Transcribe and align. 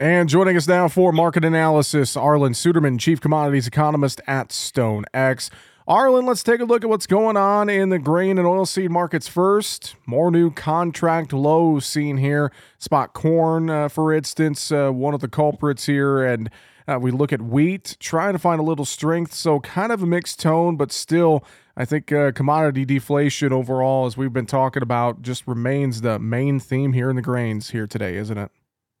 And 0.00 0.28
joining 0.28 0.56
us 0.56 0.68
now 0.68 0.86
for 0.86 1.10
market 1.10 1.44
analysis, 1.44 2.14
Arlan 2.14 2.54
Suderman, 2.54 3.00
Chief 3.00 3.20
Commodities 3.20 3.66
Economist 3.66 4.20
at 4.28 4.50
StoneX. 4.50 5.50
Arlan, 5.88 6.24
let's 6.24 6.44
take 6.44 6.60
a 6.60 6.64
look 6.64 6.84
at 6.84 6.88
what's 6.88 7.08
going 7.08 7.36
on 7.36 7.68
in 7.68 7.88
the 7.88 7.98
grain 7.98 8.38
and 8.38 8.46
oilseed 8.46 8.90
markets 8.90 9.26
first. 9.26 9.96
More 10.06 10.30
new 10.30 10.52
contract 10.52 11.32
lows 11.32 11.84
seen 11.84 12.18
here. 12.18 12.52
Spot 12.78 13.12
corn, 13.12 13.70
uh, 13.70 13.88
for 13.88 14.12
instance, 14.12 14.70
uh, 14.70 14.90
one 14.90 15.14
of 15.14 15.20
the 15.20 15.26
culprits 15.26 15.86
here. 15.86 16.24
And 16.24 16.48
uh, 16.86 17.00
we 17.00 17.10
look 17.10 17.32
at 17.32 17.42
wheat, 17.42 17.96
trying 17.98 18.34
to 18.34 18.38
find 18.38 18.60
a 18.60 18.64
little 18.64 18.84
strength. 18.84 19.34
So, 19.34 19.58
kind 19.58 19.90
of 19.90 20.00
a 20.00 20.06
mixed 20.06 20.38
tone, 20.38 20.76
but 20.76 20.92
still, 20.92 21.42
I 21.76 21.84
think 21.84 22.12
uh, 22.12 22.30
commodity 22.30 22.84
deflation 22.84 23.52
overall, 23.52 24.06
as 24.06 24.16
we've 24.16 24.32
been 24.32 24.46
talking 24.46 24.84
about, 24.84 25.22
just 25.22 25.44
remains 25.48 26.02
the 26.02 26.20
main 26.20 26.60
theme 26.60 26.92
here 26.92 27.10
in 27.10 27.16
the 27.16 27.22
grains 27.22 27.70
here 27.70 27.88
today, 27.88 28.14
isn't 28.14 28.38
it? 28.38 28.52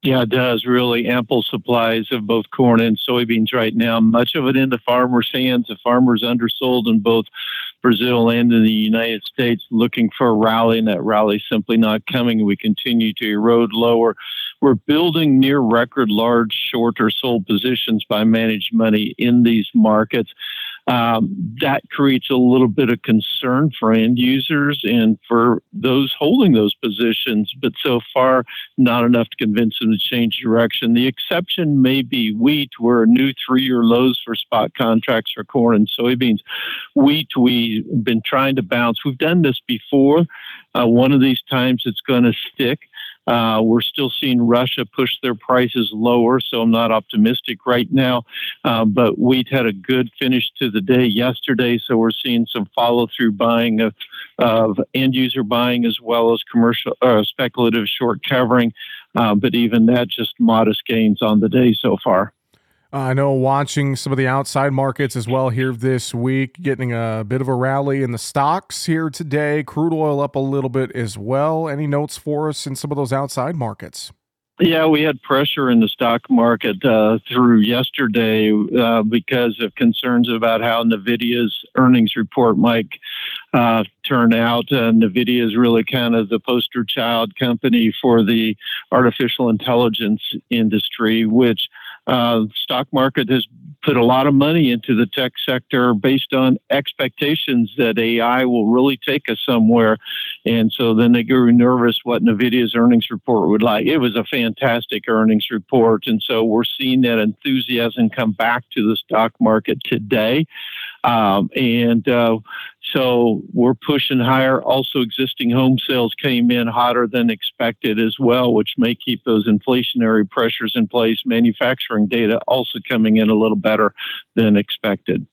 Yeah, 0.02 0.22
it 0.22 0.28
does. 0.28 0.64
Really 0.64 1.08
ample 1.08 1.42
supplies 1.42 2.12
of 2.12 2.26
both 2.26 2.50
corn 2.50 2.80
and 2.80 2.96
soybeans 2.96 3.52
right 3.52 3.74
now. 3.74 3.98
Much 3.98 4.36
of 4.36 4.46
it 4.46 4.56
in 4.56 4.70
the 4.70 4.78
farmers' 4.78 5.30
hands. 5.32 5.66
The 5.66 5.76
farmers 5.82 6.22
undersold 6.22 6.86
in 6.86 7.00
both 7.00 7.26
Brazil 7.82 8.30
and 8.30 8.52
in 8.52 8.62
the 8.62 8.72
United 8.72 9.24
States, 9.24 9.64
looking 9.72 10.10
for 10.16 10.28
a 10.28 10.32
rally, 10.32 10.78
and 10.78 10.86
that 10.86 11.02
rally 11.02 11.42
simply 11.50 11.76
not 11.76 12.06
coming. 12.06 12.44
We 12.44 12.56
continue 12.56 13.12
to 13.14 13.28
erode 13.28 13.72
lower. 13.72 14.14
We're 14.60 14.74
building 14.74 15.40
near 15.40 15.58
record 15.58 16.10
large 16.10 16.52
short 16.52 17.00
or 17.00 17.10
sold 17.10 17.46
positions 17.46 18.04
by 18.08 18.22
managed 18.24 18.72
money 18.72 19.14
in 19.18 19.42
these 19.42 19.68
markets 19.74 20.32
um, 20.88 21.54
that 21.60 21.82
creates 21.90 22.30
a 22.30 22.34
little 22.34 22.66
bit 22.66 22.88
of 22.88 23.02
concern 23.02 23.70
for 23.78 23.92
end 23.92 24.18
users 24.18 24.80
and 24.84 25.18
for 25.28 25.62
those 25.70 26.14
holding 26.18 26.54
those 26.54 26.74
positions, 26.74 27.52
but 27.60 27.72
so 27.82 28.00
far, 28.12 28.44
not 28.78 29.04
enough 29.04 29.28
to 29.28 29.36
convince 29.36 29.78
them 29.78 29.92
to 29.92 29.98
change 29.98 30.40
direction. 30.42 30.94
The 30.94 31.06
exception 31.06 31.82
may 31.82 32.00
be 32.00 32.32
wheat, 32.32 32.70
where 32.78 33.04
new 33.04 33.34
three 33.46 33.62
year 33.62 33.84
lows 33.84 34.20
for 34.24 34.34
spot 34.34 34.72
contracts 34.74 35.32
for 35.32 35.44
corn 35.44 35.76
and 35.76 35.90
soybeans. 35.90 36.38
Wheat, 36.94 37.28
we've 37.36 37.84
been 38.02 38.22
trying 38.24 38.56
to 38.56 38.62
bounce. 38.62 39.04
We've 39.04 39.18
done 39.18 39.42
this 39.42 39.60
before. 39.66 40.24
Uh, 40.74 40.86
one 40.86 41.12
of 41.12 41.20
these 41.20 41.42
times 41.50 41.82
it's 41.84 42.00
going 42.00 42.22
to 42.22 42.32
stick. 42.32 42.80
Uh, 43.28 43.60
we're 43.60 43.82
still 43.82 44.08
seeing 44.08 44.40
Russia 44.40 44.86
push 44.86 45.10
their 45.22 45.34
prices 45.34 45.90
lower, 45.92 46.40
so 46.40 46.62
I'm 46.62 46.70
not 46.70 46.90
optimistic 46.90 47.66
right 47.66 47.90
now. 47.92 48.24
Uh, 48.64 48.86
but 48.86 49.18
wheat 49.18 49.48
had 49.50 49.66
a 49.66 49.72
good 49.72 50.10
finish 50.18 50.50
to 50.58 50.70
the 50.70 50.80
day 50.80 51.04
yesterday, 51.04 51.78
so 51.78 51.98
we're 51.98 52.10
seeing 52.10 52.46
some 52.46 52.64
follow 52.74 53.06
through 53.06 53.32
buying 53.32 53.82
of, 53.82 53.94
of 54.38 54.80
end 54.94 55.14
user 55.14 55.42
buying 55.42 55.84
as 55.84 56.00
well 56.00 56.32
as 56.32 56.42
commercial 56.50 56.96
uh, 57.02 57.22
speculative 57.22 57.86
short 57.86 58.20
covering. 58.26 58.72
Uh, 59.14 59.34
but 59.34 59.54
even 59.54 59.84
that, 59.86 60.08
just 60.08 60.34
modest 60.38 60.86
gains 60.86 61.20
on 61.20 61.40
the 61.40 61.50
day 61.50 61.74
so 61.74 61.98
far. 62.02 62.32
I 62.90 63.12
know 63.12 63.32
watching 63.32 63.96
some 63.96 64.14
of 64.14 64.16
the 64.16 64.26
outside 64.26 64.72
markets 64.72 65.14
as 65.14 65.28
well 65.28 65.50
here 65.50 65.74
this 65.74 66.14
week, 66.14 66.54
getting 66.62 66.94
a 66.94 67.22
bit 67.26 67.42
of 67.42 67.48
a 67.48 67.52
rally 67.52 68.02
in 68.02 68.12
the 68.12 68.18
stocks 68.18 68.86
here 68.86 69.10
today. 69.10 69.62
Crude 69.62 69.92
oil 69.92 70.22
up 70.22 70.34
a 70.34 70.38
little 70.38 70.70
bit 70.70 70.90
as 70.92 71.18
well. 71.18 71.68
Any 71.68 71.86
notes 71.86 72.16
for 72.16 72.48
us 72.48 72.66
in 72.66 72.76
some 72.76 72.90
of 72.90 72.96
those 72.96 73.12
outside 73.12 73.56
markets? 73.56 74.10
Yeah, 74.58 74.86
we 74.86 75.02
had 75.02 75.22
pressure 75.22 75.70
in 75.70 75.80
the 75.80 75.88
stock 75.88 76.22
market 76.30 76.82
uh, 76.84 77.18
through 77.28 77.58
yesterday 77.58 78.50
uh, 78.76 79.02
because 79.02 79.60
of 79.60 79.74
concerns 79.74 80.28
about 80.28 80.62
how 80.62 80.82
NVIDIA's 80.82 81.64
earnings 81.76 82.16
report 82.16 82.56
might 82.56 82.88
uh, 83.52 83.84
turn 84.04 84.32
out. 84.34 84.64
Uh, 84.72 84.90
NVIDIA 84.90 85.46
is 85.46 85.56
really 85.56 85.84
kind 85.84 86.16
of 86.16 86.28
the 86.28 86.40
poster 86.40 86.84
child 86.84 87.36
company 87.36 87.94
for 88.00 88.24
the 88.24 88.56
artificial 88.90 89.48
intelligence 89.48 90.22
industry, 90.50 91.24
which 91.24 91.68
uh, 92.08 92.46
stock 92.54 92.88
market 92.92 93.28
has 93.28 93.46
put 93.82 93.96
a 93.96 94.04
lot 94.04 94.26
of 94.26 94.34
money 94.34 94.72
into 94.72 94.94
the 94.96 95.06
tech 95.06 95.32
sector 95.46 95.94
based 95.94 96.32
on 96.34 96.58
expectations 96.70 97.72
that 97.78 97.98
AI 97.98 98.44
will 98.44 98.66
really 98.66 98.96
take 98.96 99.28
us 99.28 99.38
somewhere. 99.46 99.98
And 100.44 100.72
so 100.72 100.94
then 100.94 101.12
they 101.12 101.22
grew 101.22 101.52
nervous 101.52 102.00
what 102.02 102.24
NVIDIA's 102.24 102.74
earnings 102.74 103.06
report 103.10 103.48
would 103.50 103.62
like. 103.62 103.86
It 103.86 103.98
was 103.98 104.16
a 104.16 104.24
fantastic 104.24 105.04
earnings 105.08 105.46
report. 105.50 106.06
And 106.06 106.20
so 106.20 106.44
we're 106.44 106.64
seeing 106.64 107.02
that 107.02 107.18
enthusiasm 107.18 108.10
come 108.10 108.32
back 108.32 108.64
to 108.70 108.88
the 108.88 108.96
stock 108.96 109.32
market 109.40 109.78
today. 109.84 110.46
Um, 111.04 111.48
and 111.54 112.08
uh, 112.08 112.38
so 112.92 113.42
we're 113.52 113.74
pushing 113.74 114.18
higher. 114.18 114.62
Also, 114.62 115.00
existing 115.00 115.50
home 115.50 115.78
sales 115.78 116.14
came 116.20 116.50
in 116.50 116.66
hotter 116.66 117.06
than 117.06 117.30
expected 117.30 117.98
as 117.98 118.16
well, 118.18 118.52
which 118.52 118.74
may 118.76 118.94
keep 118.94 119.24
those 119.24 119.46
inflationary 119.46 120.28
pressures 120.28 120.72
in 120.74 120.88
place. 120.88 121.20
Manufacturing 121.24 122.06
data 122.06 122.40
also 122.48 122.78
coming 122.88 123.16
in 123.16 123.30
a 123.30 123.34
little 123.34 123.56
better 123.56 123.94
than 124.34 124.56
expected. 124.56 125.26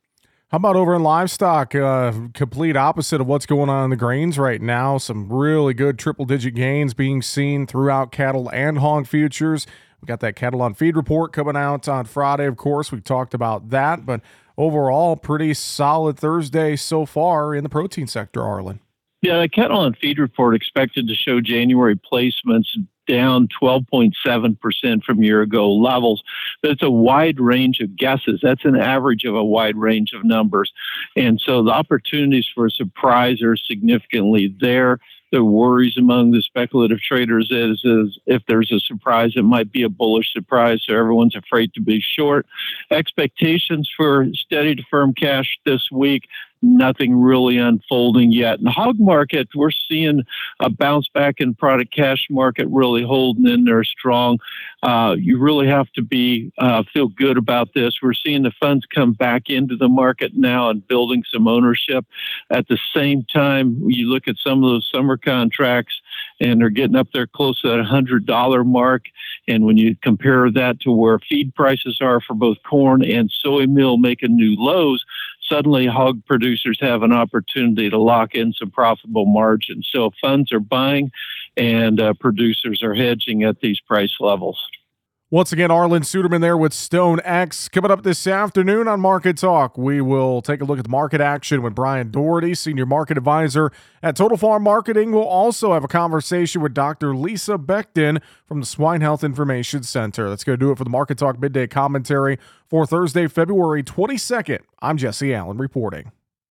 How 0.50 0.58
about 0.58 0.76
over 0.76 0.96
in 0.96 1.04
livestock? 1.04 1.74
Uh, 1.74 2.14
complete 2.34 2.78
opposite 2.78 3.20
of 3.20 3.28
what's 3.28 3.46
going 3.46 3.70
on 3.70 3.86
in 3.86 3.90
the 3.90 3.96
grains 3.96 4.38
right 4.38 4.62
now. 4.62 4.98
Some 4.98 5.32
really 5.32 5.74
good 5.74 5.98
triple 5.98 6.26
digit 6.26 6.54
gains 6.54 6.94
being 6.94 7.22
seen 7.22 7.66
throughout 7.66 8.12
cattle 8.12 8.50
and 8.54 8.78
hog 8.78 9.08
futures. 9.08 9.66
We 10.02 10.06
got 10.06 10.20
that 10.20 10.36
cattle 10.36 10.62
on 10.62 10.76
feed 10.76 10.96
report 10.96 11.34
coming 11.34 11.56
out 11.58 11.88
on 11.88 12.06
Friday, 12.06 12.46
of 12.46 12.58
course. 12.58 12.92
We 12.92 13.02
talked 13.02 13.34
about 13.34 13.72
that, 13.72 14.06
but 14.06 14.22
overall, 14.58 15.16
pretty 15.16 15.54
solid 15.54 16.18
Thursday 16.18 16.76
so 16.76 17.06
far 17.06 17.54
in 17.54 17.64
the 17.64 17.70
protein 17.70 18.08
sector, 18.08 18.42
Arlan. 18.42 18.80
Yeah, 19.22 19.42
the 19.42 19.50
cattle 19.50 19.80
on 19.80 19.96
feed 19.96 20.20
report 20.20 20.56
expected 20.56 21.08
to 21.08 21.16
show 21.16 21.42
January 21.42 21.96
placements 21.96 22.68
down 23.08 23.48
12.7% 23.62 25.04
from 25.04 25.24
year 25.24 25.42
ago 25.42 25.72
levels. 25.72 26.24
But 26.62 26.72
it's 26.72 26.84
a 26.84 26.90
wide 26.90 27.40
range 27.40 27.80
of 27.80 27.96
guesses. 27.96 28.40
That's 28.42 28.66
an 28.66 28.76
average 28.76 29.24
of 29.24 29.36
a 29.36 29.44
wide 29.44 29.78
range 29.78 30.14
of 30.14 30.24
numbers. 30.24 30.72
And 31.16 31.40
so 31.40 31.64
the 31.64 31.72
opportunities 31.72 32.48
for 32.54 32.68
a 32.68 32.72
surprise 32.72 33.42
are 33.42 33.56
significantly 33.56 34.56
there 34.60 35.00
the 35.36 35.44
worries 35.44 35.98
among 35.98 36.32
the 36.32 36.42
speculative 36.42 37.02
traders 37.02 37.50
is, 37.52 37.82
is 37.84 38.18
if 38.26 38.42
there's 38.48 38.72
a 38.72 38.80
surprise, 38.80 39.34
it 39.36 39.44
might 39.44 39.70
be 39.70 39.84
a 39.84 39.90
bullish 39.90 40.32
surprise, 40.32 40.82
so 40.86 40.94
everyone's 40.94 41.36
afraid 41.36 41.74
to 41.74 41.82
be 41.82 42.00
short. 42.00 42.46
Expectations 42.90 43.92
for 43.98 44.28
steady 44.34 44.76
to 44.76 44.84
firm 44.90 45.14
cash 45.14 45.60
this 45.66 45.92
week 45.92 46.30
nothing 46.66 47.20
really 47.20 47.58
unfolding 47.58 48.32
yet. 48.32 48.60
In 48.60 48.66
the 48.66 48.72
hog 48.72 48.96
market, 49.00 49.48
we're 49.56 49.72
seeing 49.72 50.24
a 50.60 50.70
bounce 50.70 51.08
back 51.10 51.40
in 51.40 51.54
product 51.54 51.94
cash 51.94 52.28
market 52.30 52.68
really 52.70 53.04
holding 53.04 53.48
in 53.48 53.66
there 53.66 53.84
strong. 53.84 54.40
Uh, 54.84 55.16
you 55.18 55.40
really 55.40 55.68
have 55.68 55.92
to 55.94 56.02
be 56.02 56.52
uh, 56.58 56.84
feel 56.94 57.08
good 57.08 57.38
about 57.38 57.74
this. 57.74 58.00
We're 58.02 58.14
seeing 58.14 58.44
the 58.44 58.54
funds 58.60 58.86
come 58.86 59.14
back 59.14 59.50
into 59.50 59.76
the 59.76 59.90
market 59.90 60.34
now 60.36 60.70
and 60.70 60.86
building 60.88 61.24
some 61.32 61.48
ownership. 61.48 62.06
At 62.50 62.68
the 62.68 62.80
same 62.94 63.24
time, 63.24 63.82
you 63.88 64.10
look 64.10 64.28
at 64.28 64.38
some 64.38 64.64
of 64.64 64.70
those 64.70 64.90
summer 64.94 65.18
contracts 65.18 66.02
and 66.40 66.60
they're 66.60 66.70
getting 66.70 66.96
up 66.96 67.08
there 67.14 67.28
close 67.28 67.62
to 67.62 67.70
that 67.70 67.86
$100 67.86 68.66
mark. 68.66 69.06
And 69.48 69.66
when 69.66 69.78
you 69.78 69.96
compare 70.02 70.52
that 70.52 70.80
to 70.82 70.92
where 70.92 71.20
feed 71.20 71.54
prices 71.56 72.00
are 72.02 72.20
for 72.20 72.34
both 72.34 72.58
corn 72.64 73.04
and 73.04 73.32
soy 73.32 73.68
meal 73.68 73.98
making 73.98 74.36
new 74.36 74.56
lows, 74.58 75.06
suddenly 75.50 75.86
hog 75.86 76.26
producers 76.26 76.78
have 76.82 77.04
an 77.04 77.14
opportunity 77.14 77.90
to 77.90 77.98
lock 77.98 78.36
in 78.36 78.54
some 78.54 78.72
profitable 78.72 79.26
margins. 79.26 79.90
So 79.92 80.12
funds 80.22 80.52
are 80.52 80.60
buying 80.60 81.12
and 81.58 82.00
uh, 82.00 82.14
producers 82.14 82.84
are 82.84 82.94
hedging 82.94 83.44
at 83.44 83.62
these 83.62 83.80
price 83.80 84.18
levels. 84.20 84.60
Once 85.32 85.52
again, 85.52 85.72
Arlan 85.72 86.02
Suderman 86.02 86.40
there 86.40 86.56
with 86.56 86.72
StoneX. 86.72 87.72
Coming 87.72 87.90
up 87.90 88.04
this 88.04 88.28
afternoon 88.28 88.88
on 88.88 89.02
Market 89.02 89.38
Talk, 89.38 89.76
we 89.76 90.00
will 90.00 90.40
take 90.44 90.62
a 90.62 90.66
look 90.66 90.78
at 90.78 90.84
the 90.84 90.90
market 90.92 91.20
action 91.20 91.64
with 91.64 91.74
Brian 91.74 92.12
Doherty, 92.12 92.54
Senior 92.54 92.86
Market 92.86 93.18
Advisor 93.18 93.72
at 94.04 94.16
Total 94.16 94.38
Farm 94.38 94.62
Marketing. 94.62 95.12
We'll 95.12 95.24
also 95.24 95.74
have 95.74 95.84
a 95.84 95.88
conversation 95.88 96.62
with 96.62 96.76
Dr. 96.76 97.16
Lisa 97.16 97.58
Becton 97.58 98.22
from 98.46 98.60
the 98.60 98.68
Swine 98.68 99.02
Health 99.02 99.24
Information 99.24 99.82
Center. 99.82 100.30
That's 100.30 100.44
going 100.44 100.60
to 100.60 100.64
do 100.64 100.72
it 100.72 100.78
for 100.78 100.84
the 100.84 100.92
Market 100.92 101.18
Talk 101.18 101.40
Midday 101.40 101.66
Commentary 101.66 102.38
for 102.70 102.86
Thursday, 102.86 103.28
February 103.28 103.82
22nd. 103.82 104.60
I'm 104.80 104.96
Jesse 104.96 105.34
Allen 105.34 105.58
reporting. 105.58 106.12